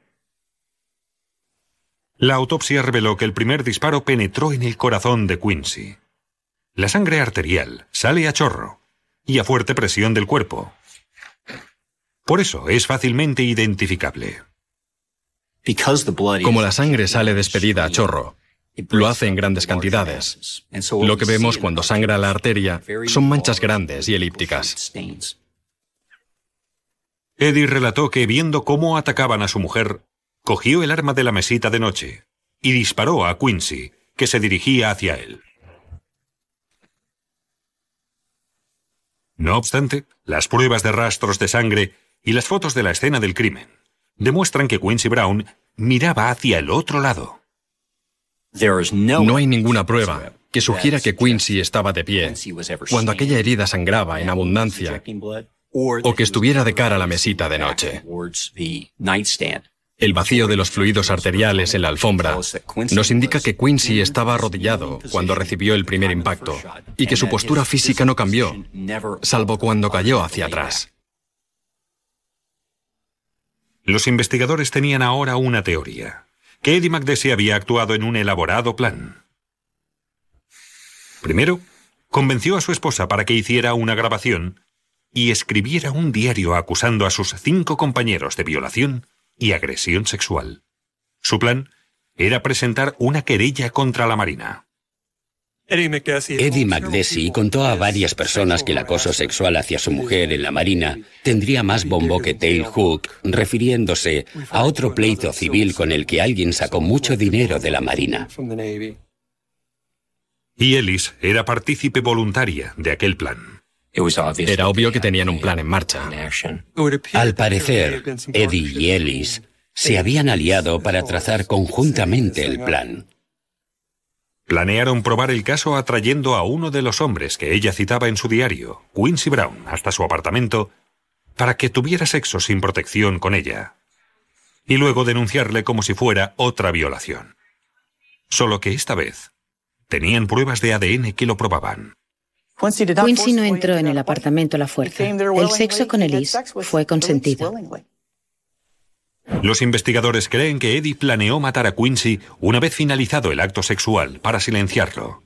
La 2.22 2.36
autopsia 2.36 2.82
reveló 2.82 3.16
que 3.16 3.24
el 3.24 3.32
primer 3.32 3.64
disparo 3.64 4.04
penetró 4.04 4.52
en 4.52 4.64
el 4.64 4.76
corazón 4.76 5.26
de 5.26 5.40
Quincy. 5.40 5.96
La 6.74 6.90
sangre 6.90 7.22
arterial 7.22 7.88
sale 7.92 8.28
a 8.28 8.34
chorro 8.34 8.82
y 9.26 9.40
a 9.40 9.46
fuerte 9.46 9.74
presión 9.74 10.14
del 10.14 10.28
cuerpo. 10.28 10.74
Por 12.26 12.42
eso 12.42 12.68
es 12.68 12.88
fácilmente 12.88 13.44
identificable. 13.44 14.42
Como 16.44 16.62
la 16.62 16.74
sangre 16.74 17.08
sale 17.08 17.34
despedida 17.34 17.86
a 17.86 17.90
chorro, 17.90 18.36
lo 18.90 19.08
hace 19.08 19.28
en 19.28 19.36
grandes 19.36 19.66
cantidades. 19.66 20.66
Lo 20.92 21.16
que 21.16 21.24
vemos 21.24 21.58
cuando 21.58 21.84
sangra 21.84 22.18
la 22.18 22.32
arteria 22.32 22.82
son 23.08 23.30
manchas 23.30 23.62
grandes 23.62 24.10
y 24.10 24.16
elípticas. 24.16 24.92
Eddie 27.38 27.68
relató 27.68 28.12
que 28.12 28.28
viendo 28.28 28.66
cómo 28.66 28.98
atacaban 28.98 29.42
a 29.42 29.48
su 29.48 29.60
mujer, 29.60 30.02
cogió 30.50 30.82
el 30.82 30.90
arma 30.90 31.14
de 31.14 31.24
la 31.24 31.32
mesita 31.32 31.70
de 31.70 31.78
noche 31.78 32.24
y 32.60 32.72
disparó 32.72 33.28
a 33.28 33.38
Quincy, 33.38 33.92
que 34.16 34.26
se 34.26 34.40
dirigía 34.40 34.90
hacia 34.90 35.14
él. 35.14 35.44
No 39.38 39.56
obstante, 39.60 40.06
las 40.26 40.48
pruebas 40.48 40.82
de 40.82 40.92
rastros 40.92 41.38
de 41.38 41.48
sangre 41.48 41.94
y 42.24 42.34
las 42.34 42.48
fotos 42.48 42.74
de 42.74 42.82
la 42.82 42.90
escena 42.90 43.20
del 43.20 43.36
crimen 43.36 43.68
demuestran 44.16 44.68
que 44.68 44.80
Quincy 44.80 45.08
Brown 45.08 45.46
miraba 45.76 46.32
hacia 46.32 46.58
el 46.58 46.72
otro 46.72 47.00
lado. 47.00 47.42
No 49.24 49.36
hay 49.36 49.46
ninguna 49.46 49.86
prueba 49.86 50.34
que 50.52 50.62
sugiera 50.62 51.00
que 51.00 51.16
Quincy 51.16 51.60
estaba 51.60 51.94
de 51.94 52.04
pie 52.04 52.34
cuando 52.90 53.12
aquella 53.12 53.38
herida 53.38 53.68
sangraba 53.68 54.20
en 54.20 54.32
abundancia 54.32 55.04
o 55.72 56.16
que 56.16 56.24
estuviera 56.24 56.64
de 56.64 56.74
cara 56.74 56.96
a 56.96 57.00
la 57.00 57.06
mesita 57.06 57.50
de 57.50 57.60
noche. 57.60 58.02
El 60.00 60.14
vacío 60.14 60.48
de 60.48 60.56
los 60.56 60.72
fluidos 60.72 61.12
arteriales 61.12 61.74
en 61.74 61.82
la 61.82 61.90
alfombra 61.90 62.38
nos 62.92 63.12
indica 63.12 63.42
que 63.42 63.58
Quincy 63.58 64.00
estaba 64.00 64.36
arrodillado 64.36 65.00
cuando 65.12 65.36
recibió 65.36 65.76
el 65.76 65.84
primer 65.84 66.12
impacto 66.12 66.58
y 66.96 67.06
que 67.06 67.18
su 67.18 67.28
postura 67.28 67.66
física 67.66 68.06
no 68.06 68.16
cambió, 68.16 68.66
salvo 69.22 69.60
cuando 69.60 69.90
cayó 69.90 70.24
hacia 70.24 70.46
atrás. 70.46 70.94
Los 73.84 74.08
investigadores 74.08 74.72
tenían 74.72 75.02
ahora 75.02 75.36
una 75.36 75.64
teoría, 75.64 76.28
que 76.62 76.78
Eddie 76.78 76.90
McDessie 76.90 77.34
había 77.34 77.58
actuado 77.58 77.94
en 77.94 78.04
un 78.04 78.16
elaborado 78.16 78.78
plan. 78.78 79.26
Primero, 81.22 81.60
convenció 82.08 82.56
a 82.56 82.62
su 82.62 82.72
esposa 82.72 83.10
para 83.10 83.26
que 83.26 83.34
hiciera 83.34 83.74
una 83.74 83.96
grabación 83.96 84.62
y 85.12 85.32
escribiera 85.32 85.92
un 85.92 86.14
diario 86.14 86.56
acusando 86.56 87.06
a 87.06 87.10
sus 87.10 87.36
cinco 87.36 87.76
compañeros 87.76 88.38
de 88.38 88.44
violación 88.46 89.06
y 89.40 89.54
agresión 89.54 90.06
sexual. 90.06 90.64
Su 91.22 91.40
plan 91.40 91.70
era 92.16 92.44
presentar 92.44 92.96
una 93.00 93.24
querella 93.24 93.70
contra 93.70 94.06
la 94.06 94.16
Marina. 94.16 94.68
Eddie 95.72 96.66
McDessie 96.66 97.32
contó 97.32 97.64
a 97.64 97.76
varias 97.76 98.16
personas 98.16 98.64
que 98.64 98.72
el 98.72 98.80
acoso 98.80 99.14
sexual 99.14 99.56
hacia 99.56 99.78
su 99.78 99.92
mujer 99.92 100.34
en 100.34 100.42
la 100.42 100.52
Marina 100.52 100.98
tendría 101.24 101.62
más 101.62 101.86
bombo 101.86 102.20
que 102.20 102.34
Tail 102.34 102.64
Hook, 102.64 103.08
refiriéndose 103.24 104.26
a 104.50 104.64
otro 104.64 104.96
pleito 104.96 105.32
civil 105.32 105.76
con 105.76 105.92
el 105.92 106.08
que 106.08 106.22
alguien 106.22 106.54
sacó 106.54 106.82
mucho 106.82 107.16
dinero 107.16 107.60
de 107.60 107.70
la 107.70 107.82
Marina. 107.82 108.28
Y 110.58 110.76
Ellis 110.76 111.14
era 111.22 111.46
partícipe 111.46 112.02
voluntaria 112.02 112.74
de 112.76 112.92
aquel 112.92 113.16
plan. 113.16 113.59
Era 113.92 114.68
obvio 114.68 114.92
que 114.92 115.00
tenían 115.00 115.30
un 115.30 115.40
plan 115.42 115.60
en 115.60 115.68
marcha. 115.68 116.10
Al 117.14 117.36
parecer, 117.36 118.04
Eddie 118.34 118.72
y 118.80 118.92
Ellis 118.92 119.42
se 119.74 119.98
habían 119.98 120.30
aliado 120.30 120.82
para 120.82 121.04
trazar 121.04 121.48
conjuntamente 121.48 122.46
el 122.46 122.60
plan. 122.60 123.08
Planearon 124.46 125.04
probar 125.04 125.30
el 125.32 125.44
caso 125.44 125.76
atrayendo 125.76 126.36
a 126.36 126.44
uno 126.44 126.72
de 126.72 126.82
los 126.82 127.02
hombres 127.02 127.38
que 127.38 127.54
ella 127.54 127.72
citaba 127.72 128.08
en 128.08 128.18
su 128.18 128.28
diario, 128.28 128.82
Quincy 128.96 129.30
Brown, 129.30 129.64
hasta 129.68 129.92
su 129.92 130.04
apartamento, 130.04 130.72
para 131.36 131.56
que 131.56 131.70
tuviera 131.70 132.06
sexo 132.06 132.40
sin 132.40 132.60
protección 132.60 133.20
con 133.20 133.36
ella, 133.36 133.76
y 134.66 134.78
luego 134.78 135.06
denunciarle 135.06 135.64
como 135.64 135.84
si 135.84 135.94
fuera 135.94 136.34
otra 136.36 136.72
violación. 136.72 137.38
Solo 138.28 138.60
que 138.60 138.74
esta 138.74 138.96
vez 138.96 139.32
tenían 139.88 140.28
pruebas 140.28 140.62
de 140.62 140.74
ADN 140.74 141.14
que 141.14 141.26
lo 141.26 141.38
probaban. 141.38 141.99
Quincy 142.60 143.34
no 143.34 143.44
entró 143.44 143.78
en 143.78 143.88
el 143.88 143.98
apartamento 143.98 144.58
a 144.58 144.60
la 144.60 144.68
fuerza. 144.68 145.08
El 145.08 145.50
sexo 145.50 145.88
con 145.88 146.02
Elise 146.02 146.44
fue 146.62 146.86
consentido. 146.86 147.54
Los 149.44 149.62
investigadores 149.62 150.28
creen 150.28 150.60
que 150.60 150.76
Eddie 150.76 150.96
planeó 150.96 151.40
matar 151.40 151.68
a 151.68 151.76
Quincy 151.76 152.20
una 152.40 152.60
vez 152.60 152.76
finalizado 152.76 153.32
el 153.32 153.40
acto 153.40 153.64
sexual 153.64 154.20
para 154.20 154.40
silenciarlo. 154.40 155.24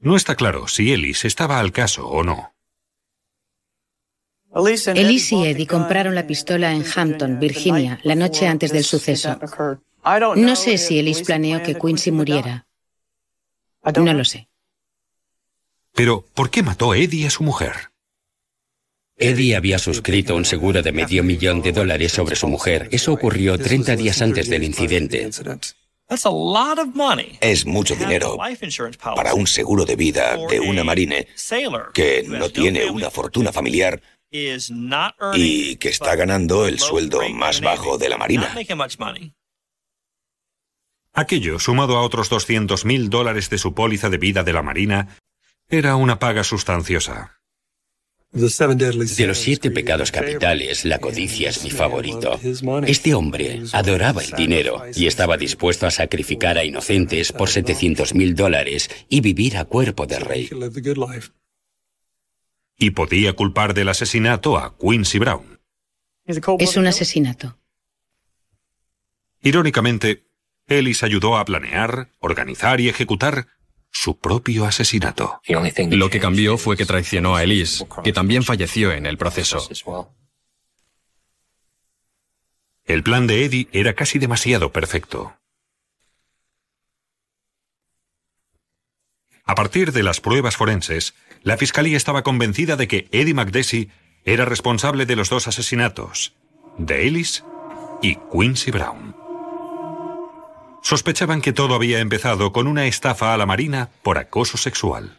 No 0.00 0.16
está 0.16 0.34
claro 0.34 0.66
si 0.66 0.92
Ellis 0.92 1.24
estaba 1.24 1.60
al 1.60 1.72
caso 1.72 2.08
o 2.08 2.22
no. 2.24 2.54
Elise 4.52 5.36
y 5.36 5.46
Eddie 5.46 5.66
compraron 5.66 6.14
la 6.14 6.26
pistola 6.26 6.72
en 6.72 6.84
Hampton, 6.94 7.38
Virginia, 7.38 8.00
la 8.02 8.16
noche 8.16 8.48
antes 8.48 8.72
del 8.72 8.84
suceso. 8.84 9.38
No 10.36 10.56
sé 10.56 10.76
si 10.76 10.98
Ellis 10.98 11.22
planeó 11.22 11.62
que 11.62 11.76
Quincy 11.76 12.10
muriera. 12.10 12.66
No 13.96 14.12
lo 14.12 14.24
sé. 14.24 14.49
Pero, 15.94 16.24
¿por 16.34 16.50
qué 16.50 16.62
mató 16.62 16.94
Eddie 16.94 17.26
a 17.26 17.30
su 17.30 17.42
mujer? 17.42 17.90
Eddie 19.16 19.54
había 19.54 19.78
suscrito 19.78 20.34
un 20.34 20.46
seguro 20.46 20.82
de 20.82 20.92
medio 20.92 21.22
millón 21.22 21.60
de 21.60 21.72
dólares 21.72 22.12
sobre 22.12 22.36
su 22.36 22.48
mujer. 22.48 22.88
Eso 22.90 23.12
ocurrió 23.12 23.58
30 23.58 23.96
días 23.96 24.22
antes 24.22 24.48
del 24.48 24.64
incidente. 24.64 25.28
Es 27.40 27.66
mucho 27.66 27.94
dinero 27.94 28.38
para 29.14 29.34
un 29.34 29.46
seguro 29.46 29.84
de 29.84 29.96
vida 29.96 30.36
de 30.48 30.58
una 30.58 30.82
marine 30.82 31.28
que 31.92 32.24
no 32.26 32.48
tiene 32.48 32.90
una 32.90 33.10
fortuna 33.10 33.52
familiar 33.52 34.00
y 34.32 35.76
que 35.76 35.88
está 35.88 36.16
ganando 36.16 36.66
el 36.66 36.78
sueldo 36.78 37.20
más 37.30 37.60
bajo 37.60 37.98
de 37.98 38.08
la 38.08 38.16
Marina. 38.16 38.54
Aquello, 41.12 41.58
sumado 41.58 41.96
a 41.98 42.02
otros 42.02 42.30
200 42.30 42.84
mil 42.84 43.10
dólares 43.10 43.50
de 43.50 43.58
su 43.58 43.74
póliza 43.74 44.08
de 44.08 44.18
vida 44.18 44.44
de 44.44 44.52
la 44.52 44.62
Marina, 44.62 45.16
era 45.70 45.96
una 45.96 46.18
paga 46.18 46.44
sustanciosa. 46.44 47.40
De 48.32 49.26
los 49.26 49.38
siete 49.38 49.70
pecados 49.72 50.12
capitales, 50.12 50.84
la 50.84 51.00
codicia 51.00 51.48
es 51.48 51.64
mi 51.64 51.70
favorito. 51.70 52.38
Este 52.86 53.14
hombre 53.14 53.62
adoraba 53.72 54.22
el 54.22 54.30
dinero 54.32 54.84
y 54.94 55.06
estaba 55.06 55.36
dispuesto 55.36 55.86
a 55.86 55.90
sacrificar 55.90 56.56
a 56.56 56.64
inocentes 56.64 57.32
por 57.32 57.48
700 57.48 58.14
mil 58.14 58.36
dólares 58.36 58.88
y 59.08 59.20
vivir 59.20 59.56
a 59.56 59.64
cuerpo 59.64 60.06
de 60.06 60.20
rey. 60.20 60.50
y 62.82 62.90
podía 62.92 63.34
culpar 63.34 63.74
del 63.74 63.90
asesinato 63.90 64.56
a 64.56 64.76
Quincy 64.78 65.18
Brown. 65.18 65.60
Es 66.58 66.76
un 66.76 66.86
asesinato. 66.86 67.58
Irónicamente, 69.42 70.26
Ellis 70.66 71.02
ayudó 71.02 71.36
a 71.36 71.44
planear, 71.44 72.10
organizar 72.20 72.80
y 72.80 72.88
ejecutar 72.88 73.48
su 73.90 74.18
propio 74.18 74.64
asesinato. 74.64 75.40
Lo 75.90 76.10
que 76.10 76.20
cambió 76.20 76.58
fue 76.58 76.76
que 76.76 76.86
traicionó 76.86 77.36
a 77.36 77.42
Elise, 77.42 77.86
que 78.04 78.12
también 78.12 78.42
falleció 78.42 78.92
en 78.92 79.06
el 79.06 79.18
proceso. 79.18 79.66
El 82.84 83.02
plan 83.02 83.26
de 83.26 83.44
Eddie 83.44 83.68
era 83.72 83.94
casi 83.94 84.18
demasiado 84.18 84.72
perfecto. 84.72 85.34
A 89.44 89.54
partir 89.54 89.92
de 89.92 90.02
las 90.02 90.20
pruebas 90.20 90.56
forenses, 90.56 91.14
la 91.42 91.56
fiscalía 91.56 91.96
estaba 91.96 92.22
convencida 92.22 92.76
de 92.76 92.86
que 92.86 93.08
Eddie 93.10 93.34
McDessie 93.34 93.90
era 94.24 94.44
responsable 94.44 95.06
de 95.06 95.16
los 95.16 95.28
dos 95.28 95.48
asesinatos, 95.48 96.34
de 96.78 97.06
Ellis 97.06 97.44
y 98.02 98.16
Quincy 98.32 98.70
Brown. 98.70 99.19
Sospechaban 100.82 101.40
que 101.42 101.52
todo 101.52 101.74
había 101.74 102.00
empezado 102.00 102.52
con 102.52 102.66
una 102.66 102.86
estafa 102.86 103.34
a 103.34 103.36
la 103.36 103.46
Marina 103.46 103.90
por 104.02 104.18
acoso 104.18 104.56
sexual. 104.56 105.18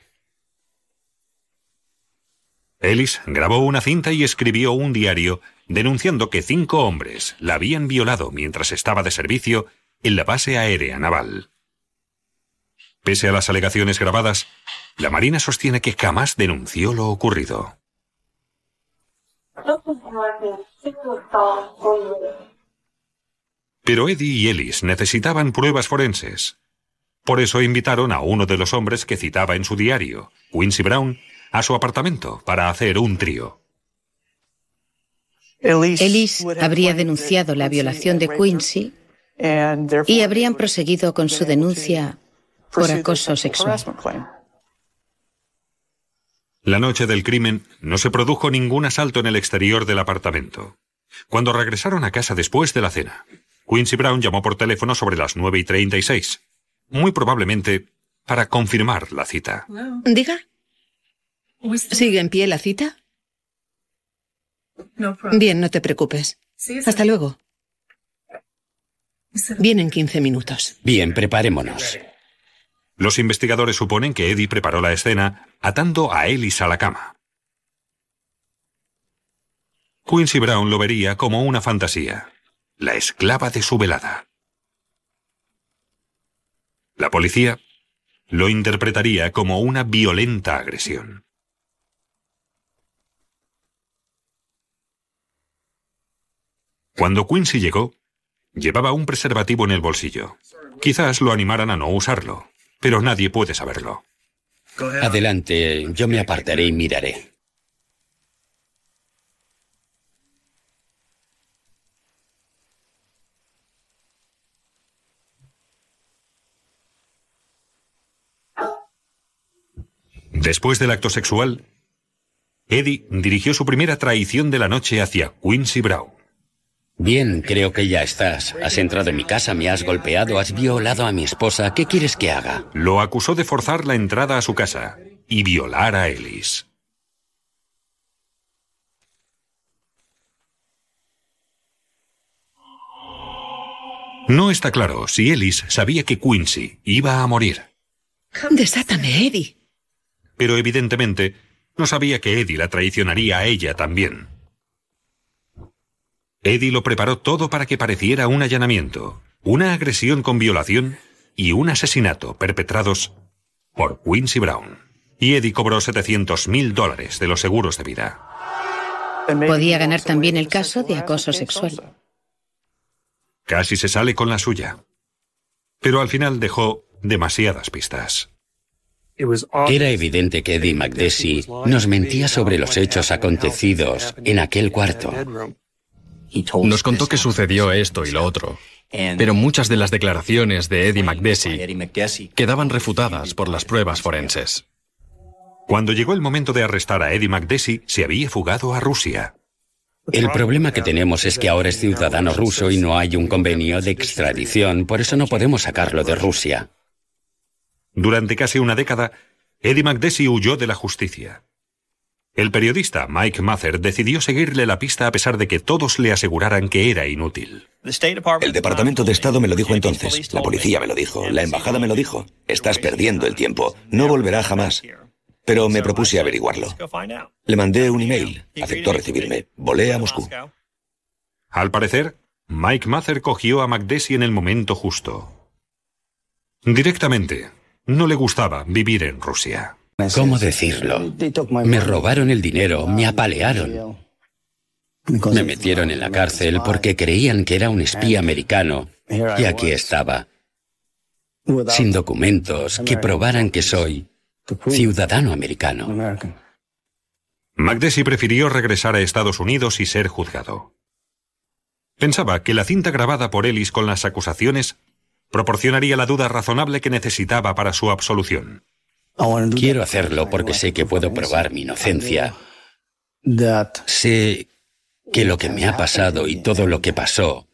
Ellis 2.80 3.22
grabó 3.28 3.60
una 3.60 3.80
cinta 3.80 4.12
y 4.12 4.24
escribió 4.24 4.72
un 4.72 4.92
diario 4.92 5.40
denunciando 5.68 6.30
que 6.30 6.42
cinco 6.42 6.84
hombres 6.84 7.36
la 7.40 7.54
habían 7.54 7.88
violado 7.88 8.32
mientras 8.32 8.72
estaba 8.72 9.04
de 9.04 9.12
servicio 9.12 9.68
en 10.04 10.16
la 10.16 10.24
base 10.24 10.58
aérea 10.58 10.98
naval. 10.98 11.52
Pese 13.04 13.28
a 13.28 13.32
las 13.32 13.50
alegaciones 13.50 14.00
grabadas, 14.00 14.48
la 14.98 15.10
Marina 15.10 15.40
sostiene 15.40 15.82
que 15.82 15.96
jamás 16.00 16.36
denunció 16.38 16.94
lo 16.94 17.08
ocurrido. 17.08 17.78
Pero 23.84 24.10
Eddie 24.10 24.34
y 24.34 24.48
Ellis 24.50 24.84
necesitaban 24.84 25.52
pruebas 25.52 25.88
forenses. 25.88 26.58
Por 27.24 27.40
eso 27.40 27.62
invitaron 27.62 28.12
a 28.12 28.22
uno 28.22 28.46
de 28.46 28.58
los 28.58 28.74
hombres 28.74 29.06
que 29.06 29.18
citaba 29.18 29.56
en 29.56 29.64
su 29.64 29.76
diario, 29.76 30.32
Quincy 30.52 30.84
Brown, 30.84 31.20
a 31.52 31.64
su 31.64 31.76
apartamento 31.76 32.42
para 32.46 32.70
hacer 32.70 32.98
un 32.98 33.18
trío. 33.18 33.62
Ellis 35.60 36.44
habría 36.60 36.94
denunciado 36.94 37.54
la 37.54 37.70
violación 37.70 38.18
de 38.18 38.30
Quincy 38.30 38.94
y 40.08 40.22
habrían 40.22 40.56
proseguido 40.56 41.14
con 41.14 41.30
su 41.30 41.46
denuncia 41.46 42.18
por 42.72 42.92
acoso 42.92 43.36
sexual. 43.36 43.84
La 46.64 46.80
noche 46.80 47.08
del 47.08 47.24
crimen 47.24 47.64
no 47.80 47.98
se 47.98 48.12
produjo 48.12 48.52
ningún 48.52 48.86
asalto 48.86 49.20
en 49.20 49.28
el 49.28 49.36
exterior 49.36 49.86
del 49.86 50.00
apartamento. 50.00 50.78
Cuando 51.28 51.54
regresaron 51.54 52.04
a 52.04 52.12
casa 52.12 52.36
después 52.36 52.74
de 52.74 52.82
la 52.82 52.92
cena, 52.92 53.26
Quincy 53.72 53.96
Brown 53.96 54.22
llamó 54.22 54.42
por 54.42 54.58
teléfono 54.58 54.96
sobre 54.96 55.16
las 55.16 55.38
9 55.38 55.60
y 55.60 55.64
36, 55.64 56.42
muy 56.90 57.14
probablemente 57.14 57.88
para 58.26 58.50
confirmar 58.50 59.14
la 59.14 59.26
cita. 59.26 59.66
Diga. 60.04 60.38
¿Sigue 61.78 62.20
en 62.20 62.28
pie 62.28 62.48
la 62.48 62.58
cita? 62.58 62.98
Bien, 65.32 65.62
no 65.62 65.70
te 65.70 65.80
preocupes. 65.80 66.38
Hasta 66.86 67.06
luego. 67.06 67.40
Vienen 69.58 69.90
15 69.90 70.20
minutos. 70.20 70.76
Bien, 70.84 71.14
preparémonos. 71.14 71.98
Los 72.98 73.20
investigadores 73.20 73.78
suponen 73.78 74.14
que 74.14 74.32
Eddie 74.32 74.50
preparó 74.50 74.82
la 74.82 74.92
escena 74.92 75.48
atando 75.62 76.14
a 76.14 76.28
Ellis 76.28 76.62
a 76.62 76.68
la 76.68 76.78
cama. 76.78 77.16
Quincy 80.06 80.40
Brown 80.40 80.70
lo 80.70 80.78
vería 80.78 81.16
como 81.16 81.46
una 81.46 81.62
fantasía, 81.62 82.28
la 82.82 82.96
esclava 82.96 83.52
de 83.52 83.62
su 83.62 83.78
velada. 83.78 84.28
La 86.96 87.12
policía 87.12 87.60
lo 88.28 88.50
interpretaría 88.50 89.32
como 89.32 89.60
una 89.60 89.84
violenta 89.84 90.58
agresión. 90.58 91.24
Cuando 96.98 97.28
Quincy 97.28 97.60
llegó, 97.60 97.94
llevaba 98.54 98.94
un 98.94 99.06
preservativo 99.06 99.66
en 99.66 99.72
el 99.72 99.82
bolsillo. 99.82 100.38
Quizás 100.82 101.22
lo 101.22 101.32
animaran 101.32 101.70
a 101.70 101.78
no 101.78 101.88
usarlo, 101.88 102.50
pero 102.80 103.00
nadie 103.00 103.30
puede 103.30 103.54
saberlo. 103.54 104.04
Adelante, 105.04 105.86
yo 105.94 106.08
me 106.08 106.20
apartaré 106.20 106.66
y 106.66 106.72
miraré. 106.72 107.31
Después 120.32 120.80
del 120.80 120.92
acto 120.92 121.10
sexual, 121.10 121.66
Eddie 122.68 123.06
dirigió 123.10 123.54
su 123.54 123.66
primera 123.66 123.98
traición 123.98 124.50
de 124.50 124.60
la 124.60 124.70
noche 124.70 125.02
hacia 125.02 125.34
Quincy 125.42 125.82
Brown. 125.82 126.10
Bien, 126.98 127.42
creo 127.42 127.74
que 127.74 127.88
ya 127.88 128.04
estás. 128.04 128.56
Has 128.64 128.78
entrado 128.78 129.10
en 129.10 129.16
mi 129.16 129.26
casa, 129.26 129.54
me 129.54 129.70
has 129.70 129.84
golpeado, 129.84 130.40
has 130.40 130.54
violado 130.54 131.06
a 131.06 131.12
mi 131.12 131.24
esposa. 131.24 131.74
¿Qué 131.74 131.86
quieres 131.86 132.16
que 132.16 132.32
haga? 132.32 132.66
Lo 132.74 133.02
acusó 133.02 133.36
de 133.36 133.44
forzar 133.44 133.86
la 133.86 133.96
entrada 133.96 134.38
a 134.38 134.42
su 134.42 134.56
casa 134.56 134.98
y 135.28 135.44
violar 135.44 135.96
a 135.96 136.10
Ellis. 136.10 136.68
No 144.28 144.52
está 144.52 144.72
claro 144.72 145.08
si 145.08 145.32
Ellis 145.32 145.66
sabía 145.68 146.04
que 146.04 146.20
Quincy 146.20 146.80
iba 146.84 147.22
a 147.22 147.28
morir. 147.28 147.64
Desátame, 148.52 149.28
Eddie. 149.28 149.61
Pero 150.38 150.58
evidentemente 150.58 151.36
no 151.78 151.88
sabía 151.88 152.20
que 152.22 152.40
Eddie 152.42 152.58
la 152.58 152.70
traicionaría 152.70 153.40
a 153.40 153.46
ella 153.46 153.74
también. 153.74 154.28
Eddie 156.44 156.72
lo 156.72 156.84
preparó 156.84 157.20
todo 157.20 157.50
para 157.50 157.66
que 157.66 157.78
pareciera 157.78 158.28
un 158.28 158.42
allanamiento, 158.42 159.22
una 159.44 159.74
agresión 159.74 160.24
con 160.24 160.40
violación 160.40 160.98
y 161.36 161.52
un 161.52 161.70
asesinato 161.70 162.36
perpetrados 162.38 163.14
por 163.74 164.02
Quincy 164.04 164.40
Brown. 164.40 164.80
Y 165.20 165.36
Eddie 165.36 165.54
cobró 165.54 165.80
700 165.80 166.48
mil 166.48 166.74
dólares 166.74 167.20
de 167.20 167.28
los 167.28 167.42
seguros 167.42 167.78
de 167.78 167.84
vida. 167.84 168.28
Podía 169.28 169.78
ganar 169.78 170.02
también 170.02 170.36
el 170.36 170.48
caso 170.48 170.82
de 170.82 170.98
acoso 170.98 171.32
sexual. 171.32 171.96
Casi 173.46 173.76
se 173.76 173.88
sale 173.88 174.16
con 174.16 174.30
la 174.30 174.40
suya. 174.40 174.84
Pero 175.80 176.02
al 176.02 176.10
final 176.10 176.40
dejó 176.40 176.86
demasiadas 177.04 177.70
pistas. 177.70 178.31
Era 179.18 179.90
evidente 179.90 180.44
que 180.44 180.56
Eddie 180.56 180.74
McDessie 180.74 181.46
nos 181.66 181.88
mentía 181.88 182.28
sobre 182.28 182.58
los 182.58 182.78
hechos 182.78 183.12
acontecidos 183.12 184.16
en 184.24 184.40
aquel 184.40 184.72
cuarto. 184.72 185.14
Nos 186.64 186.84
contó 186.84 187.08
que 187.08 187.18
sucedió 187.18 187.72
esto 187.72 188.06
y 188.06 188.12
lo 188.12 188.24
otro, 188.24 188.58
pero 188.90 189.34
muchas 189.34 189.70
de 189.70 189.78
las 189.78 189.92
declaraciones 189.92 190.70
de 190.70 190.88
Eddie 190.88 191.04
McDessie 191.04 192.30
quedaban 192.36 192.70
refutadas 192.70 193.34
por 193.34 193.50
las 193.50 193.66
pruebas 193.66 194.02
forenses. 194.02 194.66
Cuando 195.68 195.94
llegó 195.94 196.14
el 196.14 196.22
momento 196.22 196.54
de 196.54 196.64
arrestar 196.64 197.02
a 197.04 197.14
Eddie 197.14 197.30
McDessie, 197.30 197.84
se 197.86 198.04
había 198.04 198.30
fugado 198.30 198.74
a 198.74 198.80
Rusia. 198.80 199.36
El 200.12 200.30
problema 200.32 200.74
que 200.74 200.82
tenemos 200.82 201.26
es 201.26 201.38
que 201.38 201.48
ahora 201.48 201.70
es 201.70 201.80
ciudadano 201.80 202.34
ruso 202.34 202.72
y 202.72 202.78
no 202.78 202.98
hay 202.98 203.16
un 203.16 203.28
convenio 203.28 203.82
de 203.82 203.92
extradición, 203.92 204.86
por 204.86 205.00
eso 205.00 205.16
no 205.16 205.28
podemos 205.28 205.62
sacarlo 205.62 206.04
de 206.04 206.16
Rusia. 206.16 206.70
Durante 207.94 208.36
casi 208.36 208.60
una 208.60 208.76
década, 208.76 209.12
Eddie 209.60 209.84
McDessie 209.84 210.30
huyó 210.30 210.58
de 210.58 210.68
la 210.68 210.76
justicia. 210.76 211.44
El 212.34 212.50
periodista 212.50 213.08
Mike 213.10 213.42
Mather 213.42 213.82
decidió 213.82 214.22
seguirle 214.22 214.66
la 214.66 214.80
pista 214.80 215.06
a 215.06 215.12
pesar 215.12 215.38
de 215.38 215.48
que 215.48 215.60
todos 215.60 216.00
le 216.00 216.14
aseguraran 216.14 216.70
que 216.70 216.90
era 216.90 217.06
inútil. 217.06 217.68
El 217.84 218.54
Departamento 218.54 219.04
de 219.04 219.12
Estado 219.12 219.42
me 219.42 219.50
lo 219.50 219.56
dijo 219.56 219.76
entonces, 219.76 220.34
la 220.34 220.42
policía 220.42 220.80
me 220.80 220.88
lo 220.88 220.96
dijo, 220.96 221.30
la 221.30 221.42
embajada 221.42 221.78
me 221.78 221.88
lo 221.88 221.96
dijo. 221.96 222.26
Estás 222.48 222.80
perdiendo 222.80 223.28
el 223.28 223.36
tiempo, 223.36 223.76
no 223.90 224.08
volverá 224.08 224.44
jamás. 224.44 224.82
Pero 225.46 225.68
me 225.68 225.82
propuse 225.82 226.20
averiguarlo. 226.20 226.68
Le 227.46 227.56
mandé 227.56 227.90
un 227.90 228.02
email, 228.02 228.46
aceptó 228.62 228.94
recibirme, 228.94 229.48
volé 229.58 229.92
a 229.94 230.00
Moscú. 230.00 230.30
Al 231.50 231.70
parecer, 231.70 232.18
Mike 232.48 232.88
Mather 232.88 233.22
cogió 233.22 233.62
a 233.62 233.68
McDessie 233.68 234.16
en 234.16 234.24
el 234.24 234.32
momento 234.32 234.76
justo. 234.76 235.50
Directamente, 236.64 237.50
no 237.86 238.08
le 238.08 238.16
gustaba 238.16 238.64
vivir 238.68 239.04
en 239.04 239.22
Rusia. 239.22 239.78
¿Cómo 240.16 240.40
decirlo? 240.40 241.14
Me 241.66 241.80
robaron 241.80 242.30
el 242.30 242.42
dinero, 242.42 242.88
me 242.88 243.06
apalearon. 243.06 243.98
Me 245.08 245.44
metieron 245.44 245.92
en 245.92 246.00
la 246.00 246.12
cárcel 246.12 246.62
porque 246.64 246.96
creían 246.96 247.44
que 247.44 247.56
era 247.56 247.70
un 247.70 247.82
espía 247.82 248.20
americano 248.20 248.90
y 249.10 249.46
aquí 249.46 249.72
estaba, 249.72 250.28
sin 251.68 251.92
documentos 251.92 252.80
que 252.86 252.98
probaran 252.98 253.50
que 253.50 253.62
soy 253.62 254.08
ciudadano 254.68 255.34
americano. 255.34 256.18
McDessie 257.56 258.04
prefirió 258.04 258.50
regresar 258.50 258.96
a 258.96 259.02
Estados 259.02 259.40
Unidos 259.40 259.80
y 259.80 259.86
ser 259.86 260.08
juzgado. 260.08 260.74
Pensaba 261.98 262.44
que 262.44 262.54
la 262.54 262.64
cinta 262.64 262.92
grabada 262.92 263.30
por 263.30 263.46
Ellis 263.46 263.72
con 263.72 263.86
las 263.86 264.06
acusaciones 264.06 264.78
proporcionaría 265.32 265.98
la 265.98 266.06
duda 266.06 266.28
razonable 266.28 266.82
que 266.82 266.90
necesitaba 266.90 267.56
para 267.56 267.74
su 267.74 267.90
absolución. 267.90 268.66
Quiero 269.56 269.82
hacerlo 269.82 270.30
porque 270.30 270.54
sé 270.54 270.74
que 270.74 270.86
puedo 270.86 271.14
probar 271.14 271.52
mi 271.52 271.62
inocencia. 271.62 272.36
Sé 273.86 274.48
que 275.12 275.26
lo 275.26 275.38
que 275.38 275.50
me 275.50 275.66
ha 275.66 275.78
pasado 275.78 276.28
y 276.28 276.42
todo 276.42 276.68
lo 276.68 276.82
que 276.82 276.94
pasó 276.94 277.48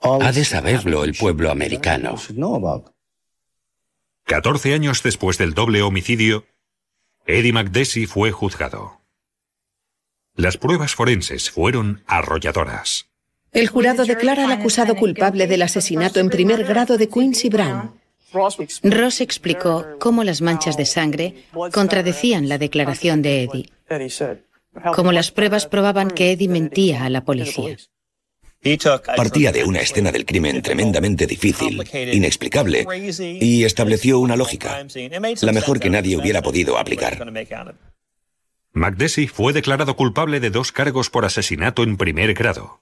ha 0.00 0.32
de 0.32 0.44
saberlo 0.44 1.04
el 1.04 1.14
pueblo 1.14 1.50
americano. 1.50 2.16
14 4.24 4.74
años 4.74 5.02
después 5.02 5.38
del 5.38 5.54
doble 5.54 5.82
homicidio, 5.82 6.46
Eddie 7.26 7.52
McDessie 7.52 8.06
fue 8.06 8.32
juzgado. 8.32 9.00
Las 10.34 10.56
pruebas 10.56 10.94
forenses 10.94 11.50
fueron 11.50 12.02
arrolladoras. 12.06 13.11
El 13.52 13.68
jurado 13.68 14.06
declara 14.06 14.46
al 14.46 14.52
acusado 14.52 14.96
culpable 14.96 15.46
del 15.46 15.62
asesinato 15.62 16.20
en 16.20 16.30
primer 16.30 16.64
grado 16.64 16.96
de 16.96 17.08
Quincy 17.08 17.50
Brown. 17.50 17.92
Ross 18.82 19.20
explicó 19.20 19.86
cómo 19.98 20.24
las 20.24 20.40
manchas 20.40 20.78
de 20.78 20.86
sangre 20.86 21.44
contradecían 21.70 22.48
la 22.48 22.56
declaración 22.56 23.20
de 23.20 23.42
Eddie, 23.42 23.68
como 24.94 25.12
las 25.12 25.30
pruebas 25.30 25.66
probaban 25.66 26.10
que 26.10 26.32
Eddie 26.32 26.48
mentía 26.48 27.04
a 27.04 27.10
la 27.10 27.26
policía. 27.26 27.76
Partía 29.16 29.52
de 29.52 29.64
una 29.64 29.80
escena 29.80 30.12
del 30.12 30.24
crimen 30.24 30.62
tremendamente 30.62 31.26
difícil, 31.26 31.82
inexplicable, 31.92 32.86
y 33.20 33.64
estableció 33.64 34.18
una 34.18 34.36
lógica, 34.36 34.86
la 35.42 35.52
mejor 35.52 35.78
que 35.78 35.90
nadie 35.90 36.16
hubiera 36.16 36.40
podido 36.40 36.78
aplicar. 36.78 37.26
McDessie 38.72 39.28
fue 39.28 39.52
declarado 39.52 39.94
culpable 39.94 40.40
de 40.40 40.48
dos 40.48 40.72
cargos 40.72 41.10
por 41.10 41.26
asesinato 41.26 41.82
en 41.82 41.98
primer 41.98 42.32
grado. 42.32 42.80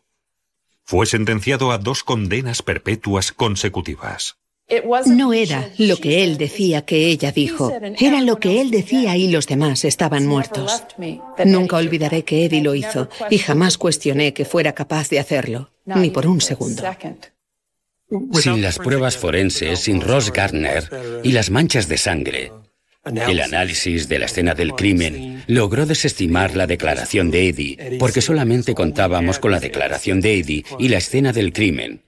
Fue 0.90 1.07
sentenciado 1.07 1.70
a 1.70 1.79
dos 1.79 2.03
condenas 2.03 2.62
perpetuas 2.62 3.31
consecutivas. 3.31 4.38
No 5.07 5.33
era 5.33 5.70
lo 5.79 5.96
que 5.98 6.24
él 6.24 6.37
decía 6.37 6.85
que 6.85 7.07
ella 7.07 7.31
dijo, 7.31 7.72
era 8.00 8.20
lo 8.22 8.40
que 8.40 8.61
él 8.61 8.72
decía 8.72 9.16
y 9.16 9.29
los 9.29 9.46
demás 9.46 9.85
estaban 9.85 10.26
muertos. 10.26 10.83
Nunca 11.44 11.76
olvidaré 11.76 12.24
que 12.24 12.44
Eddie 12.44 12.61
lo 12.61 12.74
hizo 12.74 13.09
y 13.31 13.38
jamás 13.38 13.79
cuestioné 13.79 14.35
que 14.35 14.44
fuera 14.44 14.72
capaz 14.72 15.09
de 15.11 15.20
hacerlo, 15.20 15.70
ni 15.85 16.11
por 16.11 16.26
un 16.26 16.40
segundo. 16.40 16.83
Sin 18.33 18.61
las 18.61 18.79
pruebas 18.79 19.16
forenses, 19.16 19.79
sin 19.79 20.00
Ross 20.00 20.33
Gardner 20.33 20.90
y 21.22 21.31
las 21.31 21.50
manchas 21.50 21.87
de 21.87 21.98
sangre, 21.98 22.50
el 23.05 23.41
análisis 23.41 24.09
de 24.09 24.19
la 24.19 24.27
escena 24.27 24.55
del 24.55 24.75
crimen 24.75 25.43
logró 25.47 25.87
desestimar 25.87 26.55
la 26.55 26.67
declaración 26.67 27.31
de 27.31 27.49
Eddie 27.49 27.97
porque 27.99 28.21
solamente 28.21 28.75
contábamos 28.75 29.39
con 29.39 29.53
la 29.53 29.61
declaración 29.61 30.21
de 30.21 30.39
Eddie 30.39 30.65
y 30.79 30.89
la 30.89 30.99
escena 30.99 31.33
del 31.33 31.53
crimen. 31.53 32.03